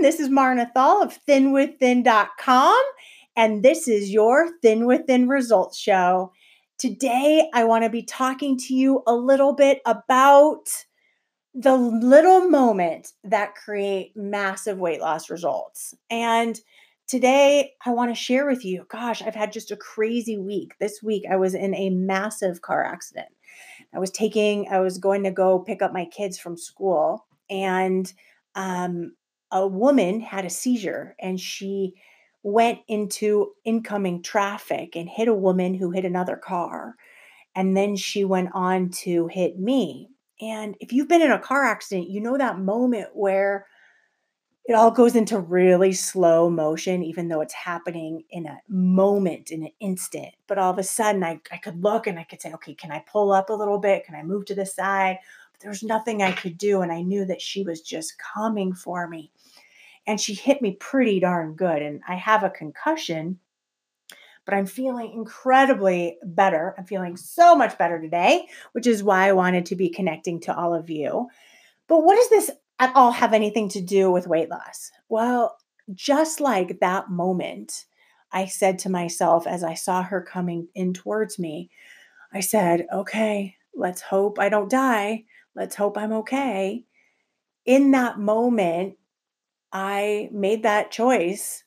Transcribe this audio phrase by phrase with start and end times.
[0.00, 2.82] This is Marna Thal of thinwithin.com,
[3.36, 6.32] and this is your Thin Within Results Show.
[6.78, 10.64] Today, I want to be talking to you a little bit about
[11.54, 15.94] the little moments that create massive weight loss results.
[16.10, 16.60] And
[17.06, 20.74] today, I want to share with you gosh, I've had just a crazy week.
[20.80, 23.28] This week, I was in a massive car accident.
[23.94, 28.12] I was taking, I was going to go pick up my kids from school, and
[28.56, 29.12] um,
[29.54, 31.94] a woman had a seizure and she
[32.42, 36.96] went into incoming traffic and hit a woman who hit another car.
[37.54, 40.10] And then she went on to hit me.
[40.40, 43.66] And if you've been in a car accident, you know that moment where
[44.66, 49.62] it all goes into really slow motion, even though it's happening in a moment, in
[49.62, 50.34] an instant.
[50.48, 52.90] But all of a sudden, I, I could look and I could say, okay, can
[52.90, 54.04] I pull up a little bit?
[54.04, 55.18] Can I move to the side?
[55.52, 56.80] But there was nothing I could do.
[56.80, 59.30] And I knew that she was just coming for me.
[60.06, 61.80] And she hit me pretty darn good.
[61.80, 63.38] And I have a concussion,
[64.44, 66.74] but I'm feeling incredibly better.
[66.76, 70.56] I'm feeling so much better today, which is why I wanted to be connecting to
[70.56, 71.28] all of you.
[71.88, 74.90] But what does this at all have anything to do with weight loss?
[75.08, 75.56] Well,
[75.94, 77.86] just like that moment,
[78.32, 81.70] I said to myself as I saw her coming in towards me,
[82.32, 85.24] I said, okay, let's hope I don't die.
[85.54, 86.84] Let's hope I'm okay.
[87.64, 88.96] In that moment,
[89.74, 91.64] I made that choice.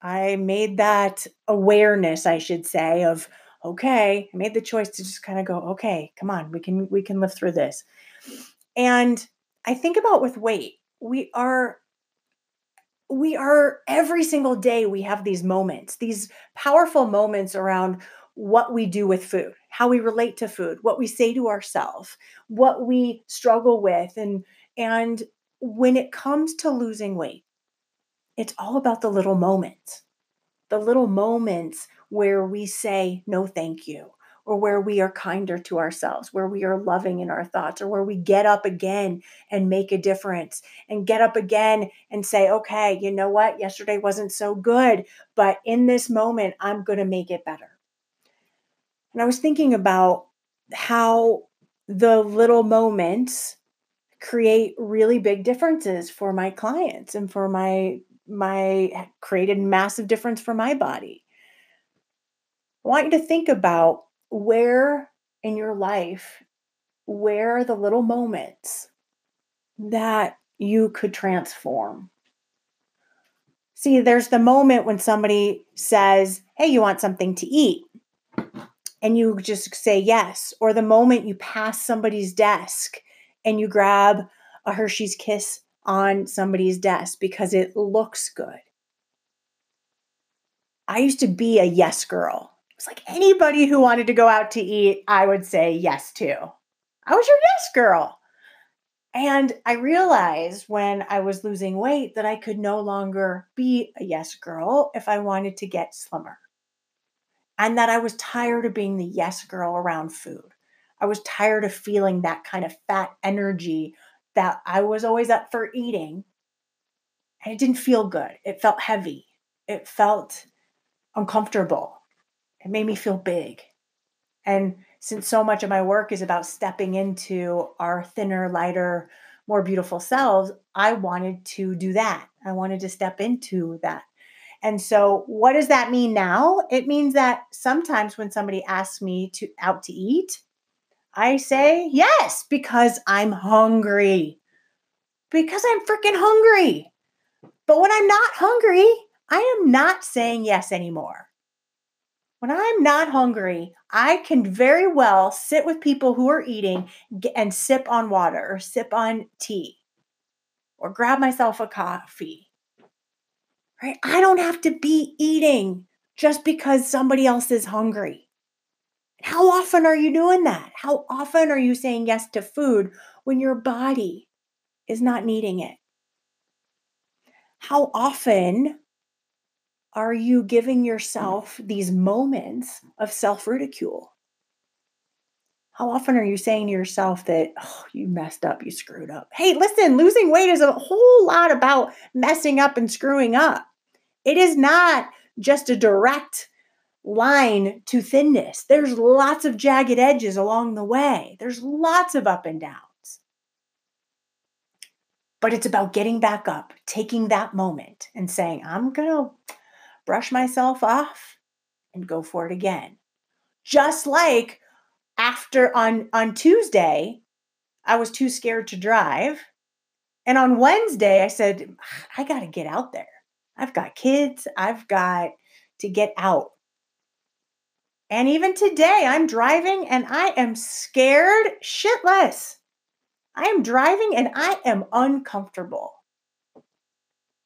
[0.00, 3.28] I made that awareness, I should say, of
[3.64, 6.88] okay, I made the choice to just kind of go, okay, come on, we can
[6.90, 7.84] we can live through this.
[8.76, 9.26] And
[9.64, 11.78] I think about with weight, we are
[13.10, 18.00] we are every single day we have these moments, these powerful moments around
[18.34, 22.16] what we do with food, how we relate to food, what we say to ourselves,
[22.48, 24.44] what we struggle with and
[24.76, 25.22] and
[25.66, 27.44] when it comes to losing weight,
[28.36, 30.02] it's all about the little moments.
[30.68, 34.10] The little moments where we say no thank you
[34.44, 37.88] or where we are kinder to ourselves, where we are loving in our thoughts, or
[37.88, 40.60] where we get up again and make a difference
[40.90, 43.58] and get up again and say, okay, you know what?
[43.58, 47.70] Yesterday wasn't so good, but in this moment, I'm going to make it better.
[49.14, 50.26] And I was thinking about
[50.74, 51.44] how
[51.88, 53.56] the little moments
[54.24, 60.54] create really big differences for my clients and for my my created massive difference for
[60.54, 61.22] my body.
[62.84, 65.10] I want you to think about where
[65.42, 66.42] in your life,
[67.04, 68.88] where are the little moments
[69.78, 72.08] that you could transform.
[73.74, 77.82] See, there's the moment when somebody says, Hey, you want something to eat?
[79.02, 80.54] And you just say yes.
[80.60, 83.02] Or the moment you pass somebody's desk
[83.44, 84.28] and you grab
[84.64, 88.60] a Hershey's Kiss on somebody's desk because it looks good.
[90.88, 92.52] I used to be a yes girl.
[92.76, 96.32] It's like anybody who wanted to go out to eat, I would say yes to.
[97.06, 98.18] I was your yes girl.
[99.14, 104.04] And I realized when I was losing weight that I could no longer be a
[104.04, 106.38] yes girl if I wanted to get slimmer.
[107.56, 110.53] And that I was tired of being the yes girl around food.
[111.00, 113.94] I was tired of feeling that kind of fat energy
[114.34, 116.24] that I was always up for eating.
[117.44, 118.32] And it didn't feel good.
[118.44, 119.26] It felt heavy.
[119.68, 120.46] It felt
[121.14, 122.00] uncomfortable.
[122.64, 123.62] It made me feel big.
[124.46, 129.10] And since so much of my work is about stepping into our thinner, lighter,
[129.46, 132.26] more beautiful selves, I wanted to do that.
[132.44, 134.02] I wanted to step into that.
[134.62, 136.60] And so, what does that mean now?
[136.70, 140.40] It means that sometimes when somebody asks me to out to eat,
[141.16, 144.40] I say yes because I'm hungry.
[145.30, 146.90] Because I'm freaking hungry.
[147.66, 148.88] But when I'm not hungry,
[149.30, 151.28] I am not saying yes anymore.
[152.40, 156.90] When I'm not hungry, I can very well sit with people who are eating
[157.34, 159.78] and sip on water or sip on tea
[160.76, 162.50] or grab myself a coffee.
[163.82, 163.96] Right?
[164.02, 168.28] I don't have to be eating just because somebody else is hungry.
[169.24, 170.70] How often are you doing that?
[170.76, 172.92] How often are you saying yes to food
[173.24, 174.28] when your body
[174.86, 175.76] is not needing it?
[177.58, 178.80] How often
[179.94, 184.12] are you giving yourself these moments of self ridicule?
[185.72, 189.30] How often are you saying to yourself that, oh, you messed up, you screwed up?
[189.32, 193.66] Hey, listen, losing weight is a whole lot about messing up and screwing up.
[194.26, 196.50] It is not just a direct
[197.04, 198.64] line to thinness.
[198.64, 202.80] There's lots of jagged edges along the way, there's lots of up and downs.
[205.40, 209.30] But it's about getting back up, taking that moment and saying, I'm going to
[210.06, 211.36] brush myself off
[211.92, 212.96] and go for it again.
[213.62, 214.60] Just like
[215.18, 217.20] after on on Tuesday,
[217.84, 219.38] I was too scared to drive.
[220.26, 221.76] And on Wednesday, I said,
[222.16, 223.06] I got to get out there.
[223.56, 224.48] I've got kids.
[224.56, 225.32] I've got
[225.80, 226.52] to get out.
[228.10, 232.56] And even today, I'm driving and I am scared shitless.
[233.34, 235.92] I am driving and I am uncomfortable.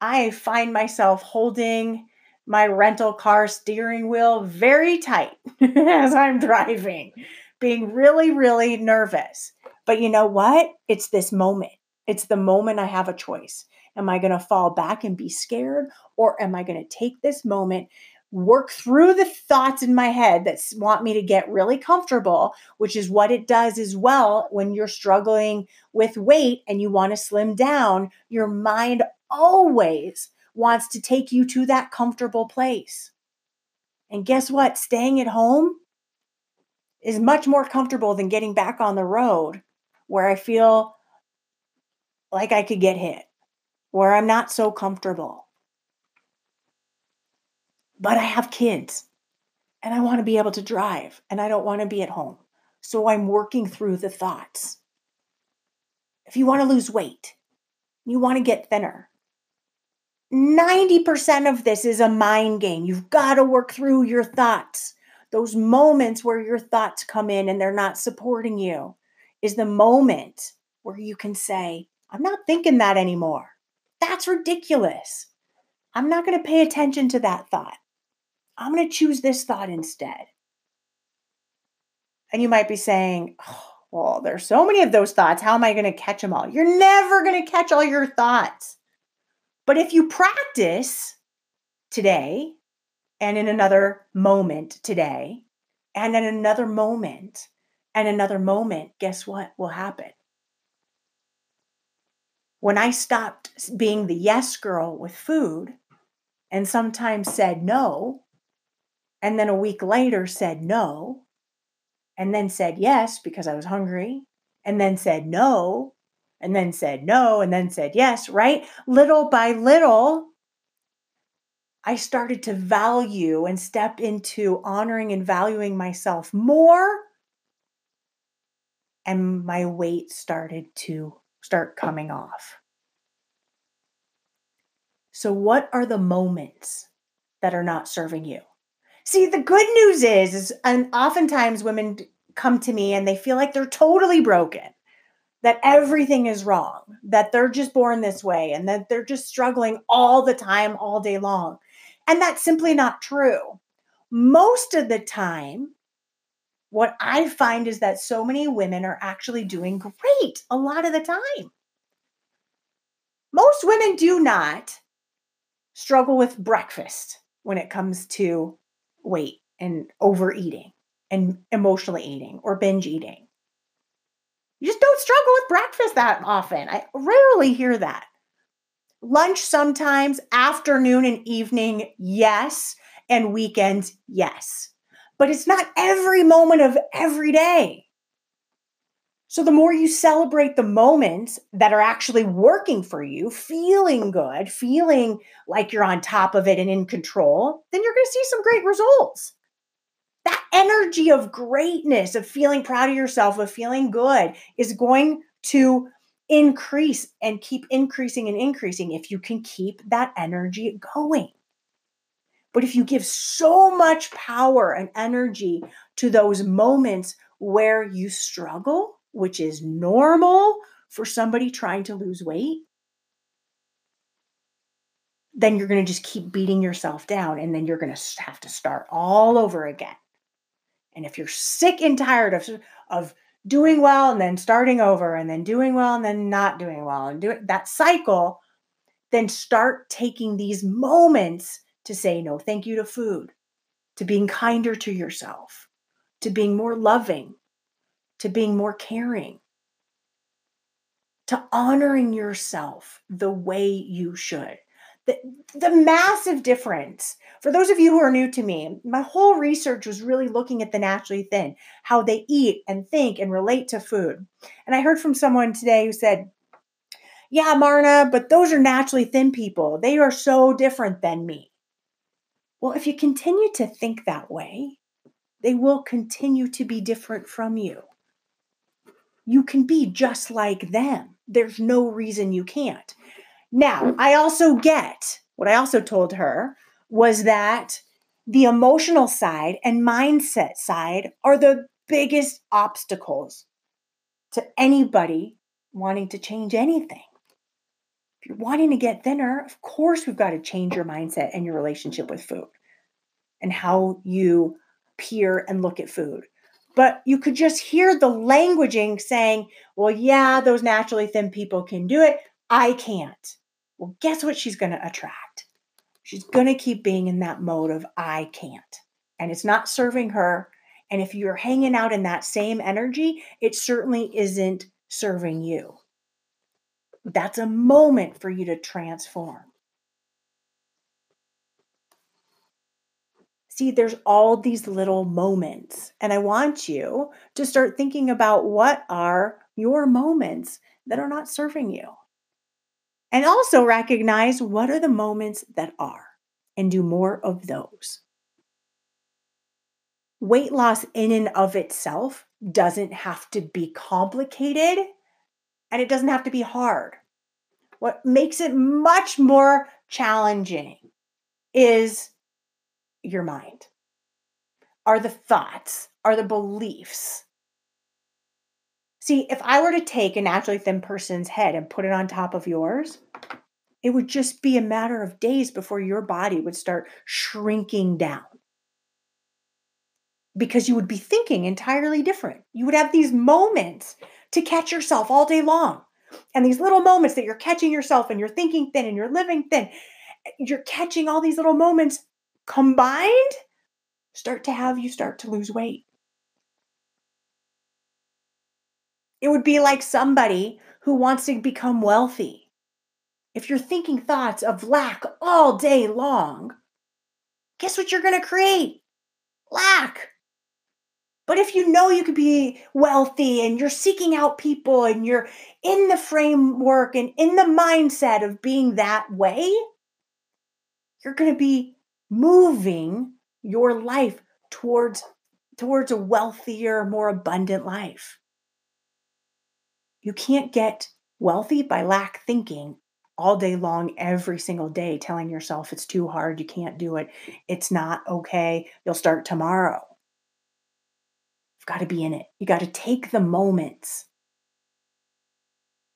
[0.01, 2.07] I find myself holding
[2.47, 7.13] my rental car steering wheel very tight as I'm driving,
[7.61, 9.53] being really, really nervous.
[9.87, 10.71] But you know what?
[10.89, 11.73] It's this moment.
[12.07, 13.67] It's the moment I have a choice.
[13.97, 15.89] Am I going to fall back and be scared?
[16.17, 17.89] Or am I going to take this moment,
[18.31, 22.95] work through the thoughts in my head that want me to get really comfortable, which
[22.95, 27.17] is what it does as well when you're struggling with weight and you want to
[27.17, 28.11] slim down.
[28.29, 33.13] Your mind always wants to take you to that comfortable place.
[34.11, 34.77] And guess what?
[34.77, 35.77] Staying at home
[37.03, 39.63] is much more comfortable than getting back on the road
[40.07, 40.97] where I feel
[42.33, 43.23] like I could get hit,
[43.91, 45.48] where I'm not so comfortable
[48.01, 49.05] but I have kids
[49.83, 52.11] and I want to be able to drive and I don't want to be at
[52.11, 52.37] home.
[52.81, 54.79] So I'm working through the thoughts.
[56.27, 57.35] If you want to lose weight,
[58.05, 59.09] you want to get thinner.
[60.33, 62.85] 90% of this is a mind game.
[62.85, 64.95] You've got to work through your thoughts.
[65.33, 68.95] Those moments where your thoughts come in and they're not supporting you
[69.41, 70.53] is the moment
[70.83, 73.51] where you can say, I'm not thinking that anymore.
[74.01, 75.27] That's ridiculous.
[75.95, 77.77] I'm not going to pay attention to that thought.
[78.59, 80.27] I'm going to choose this thought instead.
[82.33, 85.41] And you might be saying, oh, well, there's so many of those thoughts.
[85.41, 86.49] How am I going to catch them all?
[86.49, 88.77] You're never going to catch all your thoughts.
[89.67, 91.17] But if you practice
[91.91, 92.53] today
[93.21, 95.45] and in another moment today
[95.95, 97.49] and in another moment
[97.95, 100.11] and another moment, guess what will happen?
[102.61, 105.75] When I stopped being the yes girl with food
[106.51, 108.25] and sometimes said no,
[109.23, 111.23] and then a week later said no,
[112.17, 114.23] and then said yes because I was hungry,
[114.65, 115.95] and then said no,
[116.41, 118.67] and then said no, and then said yes, right?
[118.87, 120.29] Little by little,
[121.85, 126.87] I started to value and step into honoring and valuing myself more.
[129.07, 132.59] And my weight started to start coming off.
[135.13, 136.89] So, what are the moments
[137.41, 138.41] that are not serving you?
[139.11, 141.97] See, the good news is, is and oftentimes women
[142.35, 144.69] come to me and they feel like they're totally broken,
[145.43, 149.79] that everything is wrong, that they're just born this way, and that they're just struggling
[149.89, 151.57] all the time, all day long.
[152.07, 153.59] And that's simply not true.
[154.11, 155.75] Most of the time,
[156.69, 160.93] what I find is that so many women are actually doing great a lot of
[160.93, 161.51] the time.
[163.33, 164.75] Most women do not
[165.73, 168.59] struggle with breakfast when it comes to
[169.09, 170.73] weight and overeating
[171.11, 173.27] and emotionally eating or binge eating.
[174.61, 176.69] You just don't struggle with breakfast that often.
[176.69, 178.05] I rarely hear that.
[179.01, 182.75] Lunch sometimes, afternoon and evening, yes,
[183.09, 184.71] and weekends, yes.
[185.19, 187.88] But it's not every moment of every day.
[189.31, 194.51] So, the more you celebrate the moments that are actually working for you, feeling good,
[194.51, 198.25] feeling like you're on top of it and in control, then you're going to see
[198.25, 199.35] some great results.
[200.25, 205.89] That energy of greatness, of feeling proud of yourself, of feeling good, is going to
[206.31, 211.29] increase and keep increasing and increasing if you can keep that energy going.
[212.55, 215.63] But if you give so much power and energy
[215.97, 222.59] to those moments where you struggle, which is normal for somebody trying to lose weight,
[225.35, 228.41] then you're going to just keep beating yourself down and then you're going to have
[228.41, 229.95] to start all over again.
[230.97, 232.49] And if you're sick and tired of,
[232.91, 233.15] of
[233.47, 237.07] doing well and then starting over and then doing well and then not doing well
[237.07, 238.41] and doing that cycle,
[239.13, 243.33] then start taking these moments to say no thank you to food,
[243.97, 245.69] to being kinder to yourself,
[246.21, 247.35] to being more loving,
[248.19, 249.41] to being more caring,
[251.27, 254.59] to honoring yourself the way you should.
[255.07, 255.19] The,
[255.55, 259.87] the massive difference for those of you who are new to me, my whole research
[259.87, 263.81] was really looking at the naturally thin, how they eat and think and relate to
[263.81, 264.27] food.
[264.67, 266.31] And I heard from someone today who said,
[267.31, 269.79] Yeah, Marna, but those are naturally thin people.
[269.81, 271.53] They are so different than me.
[272.61, 274.79] Well, if you continue to think that way,
[275.43, 277.83] they will continue to be different from you.
[279.31, 281.17] You can be just like them.
[281.29, 282.95] There's no reason you can't.
[283.53, 286.57] Now, I also get what I also told her
[286.89, 287.83] was that
[288.27, 293.45] the emotional side and mindset side are the biggest obstacles
[294.33, 295.37] to anybody
[295.75, 297.05] wanting to change anything.
[298.23, 301.45] If you're wanting to get thinner, of course, we've got to change your mindset and
[301.45, 302.49] your relationship with food
[303.43, 304.57] and how you
[304.97, 306.25] peer and look at food.
[306.79, 311.89] But you could just hear the languaging saying, well, yeah, those naturally thin people can
[311.89, 312.21] do it.
[312.51, 313.35] I can't.
[313.79, 315.47] Well, guess what she's going to attract?
[316.05, 318.63] She's going to keep being in that mode of I can't.
[319.19, 320.51] And it's not serving her.
[320.89, 325.79] And if you're hanging out in that same energy, it certainly isn't serving you.
[327.05, 329.48] That's a moment for you to transform.
[333.59, 338.85] See, there's all these little moments, and I want you to start thinking about what
[338.89, 341.89] are your moments that are not serving you.
[343.11, 346.07] And also recognize what are the moments that are
[346.57, 348.03] and do more of those.
[350.21, 354.87] Weight loss, in and of itself, doesn't have to be complicated
[355.73, 356.95] and it doesn't have to be hard.
[357.81, 360.77] What makes it much more challenging
[361.53, 362.11] is
[363.13, 363.67] your mind,
[364.87, 367.25] are the thoughts, are the beliefs.
[369.01, 372.09] See, if I were to take a naturally thin person's head and put it on
[372.09, 372.99] top of yours,
[373.83, 378.25] it would just be a matter of days before your body would start shrinking down
[380.37, 382.43] because you would be thinking entirely different.
[382.53, 383.97] You would have these moments
[384.33, 385.83] to catch yourself all day long.
[386.35, 389.45] And these little moments that you're catching yourself and you're thinking thin and you're living
[389.51, 389.69] thin,
[390.27, 392.05] eh, you're catching all these little moments
[392.49, 393.33] combined
[394.15, 395.85] start to have you start to lose weight.
[399.21, 402.51] It would be like somebody who wants to become wealthy.
[403.35, 406.53] If you're thinking thoughts of lack all day long,
[407.61, 408.81] guess what you're going to create?
[409.53, 410.09] Lack.
[411.27, 415.29] But if you know you could be wealthy and you're seeking out people and you're
[415.63, 419.53] in the framework and in the mindset of being that way,
[421.05, 421.77] you're going to be
[422.11, 425.03] moving your life towards
[425.57, 428.19] towards a wealthier, more abundant life.
[430.03, 430.89] You can't get
[431.19, 432.77] wealthy by lack thinking
[433.17, 437.11] all day long, every single day, telling yourself it's too hard, you can't do it,
[437.49, 439.83] it's not okay, you'll start tomorrow
[441.59, 442.27] You've got to be in it.
[442.39, 444.07] You got to take the moments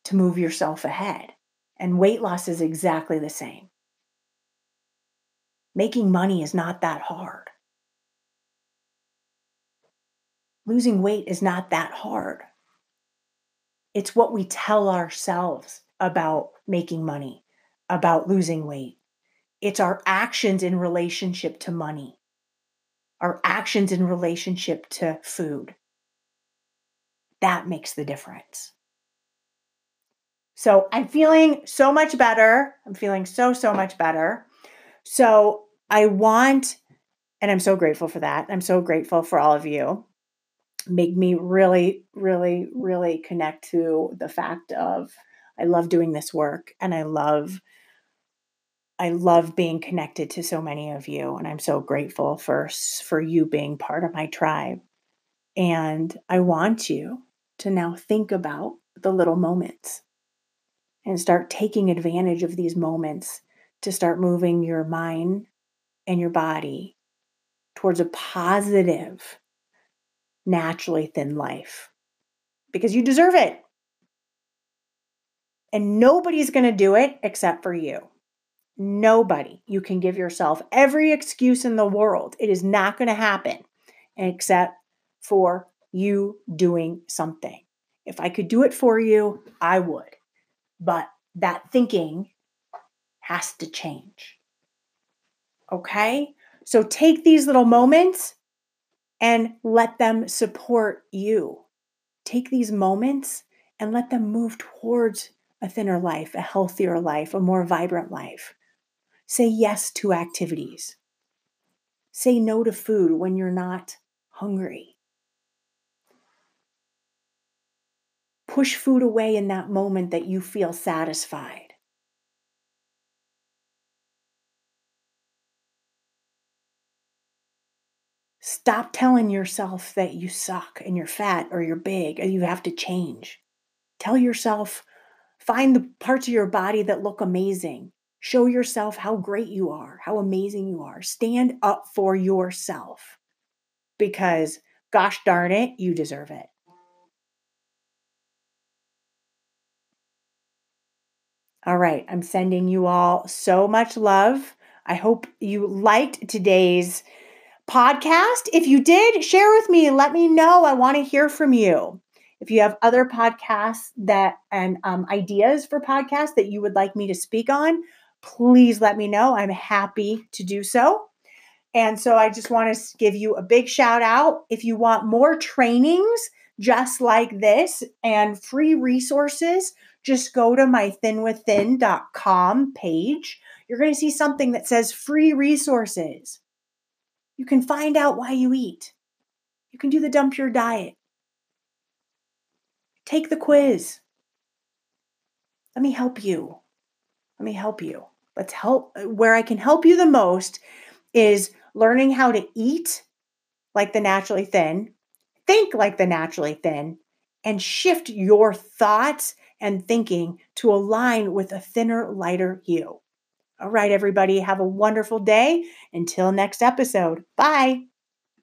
[0.04, 1.32] to move yourself ahead.
[1.78, 3.68] And weight loss is exactly the same.
[5.74, 7.48] Making money is not that hard.
[10.66, 12.42] Losing weight is not that hard.
[13.94, 17.44] It's what we tell ourselves about making money,
[17.88, 18.98] about losing weight.
[19.60, 22.18] It's our actions in relationship to money
[23.22, 25.74] our actions in relationship to food.
[27.40, 28.72] That makes the difference.
[30.56, 32.74] So I'm feeling so much better.
[32.84, 34.46] I'm feeling so, so much better.
[35.04, 36.76] So I want,
[37.40, 38.46] and I'm so grateful for that.
[38.48, 40.06] I'm so grateful for all of you.
[40.86, 45.12] Make me really, really, really connect to the fact of
[45.58, 47.60] I love doing this work and I love
[49.02, 52.68] I love being connected to so many of you, and I'm so grateful for,
[53.02, 54.78] for you being part of my tribe.
[55.56, 57.22] And I want you
[57.58, 60.02] to now think about the little moments
[61.04, 63.40] and start taking advantage of these moments
[63.82, 65.46] to start moving your mind
[66.06, 66.96] and your body
[67.74, 69.38] towards a positive,
[70.44, 71.90] naturally thin life
[72.72, 73.60] because you deserve it.
[75.72, 78.08] And nobody's going to do it except for you.
[78.76, 79.62] Nobody.
[79.66, 82.36] You can give yourself every excuse in the world.
[82.38, 83.58] It is not going to happen
[84.16, 84.74] except
[85.20, 87.60] for you doing something.
[88.04, 90.16] If I could do it for you, I would.
[90.80, 92.30] But that thinking
[93.22, 94.38] has to change.
[95.70, 96.34] Okay?
[96.64, 98.34] So take these little moments
[99.20, 101.62] and let them support you.
[102.24, 103.44] Take these moments
[103.80, 108.54] and let them move towards a thinner life, a healthier life, a more vibrant life.
[109.26, 110.96] Say yes to activities.
[112.10, 113.96] Say no to food when you're not
[114.28, 114.96] hungry.
[118.46, 121.71] Push food away in that moment that you feel satisfied.
[128.64, 132.62] Stop telling yourself that you suck and you're fat or you're big or you have
[132.62, 133.40] to change.
[133.98, 134.84] Tell yourself,
[135.40, 137.90] find the parts of your body that look amazing.
[138.20, 141.02] Show yourself how great you are, how amazing you are.
[141.02, 143.18] Stand up for yourself
[143.98, 144.60] because,
[144.92, 146.46] gosh darn it, you deserve it.
[151.66, 154.54] All right, I'm sending you all so much love.
[154.86, 157.02] I hope you liked today's
[157.72, 158.50] podcast.
[158.52, 159.90] If you did, share with me.
[159.90, 160.62] Let me know.
[160.66, 162.02] I want to hear from you.
[162.38, 166.94] If you have other podcasts that and um, ideas for podcasts that you would like
[166.94, 167.82] me to speak on,
[168.20, 169.34] please let me know.
[169.34, 171.06] I'm happy to do so.
[171.72, 174.44] And so I just want to give you a big shout out.
[174.50, 176.20] If you want more trainings
[176.60, 183.40] just like this and free resources, just go to my thinwithin.com page.
[183.66, 186.41] You're going to see something that says free resources.
[187.42, 188.92] You can find out why you eat.
[189.72, 190.94] You can do the dump your diet.
[193.04, 193.98] Take the quiz.
[195.74, 196.60] Let me help you.
[197.40, 198.04] Let me help you.
[198.36, 198.96] Let's help.
[198.96, 200.60] Where I can help you the most
[201.12, 203.02] is learning how to eat
[203.74, 204.92] like the naturally thin,
[205.44, 206.98] think like the naturally thin,
[207.42, 213.01] and shift your thoughts and thinking to align with a thinner, lighter you.
[213.62, 215.64] All right, everybody, have a wonderful day.
[215.92, 217.91] Until next episode, bye.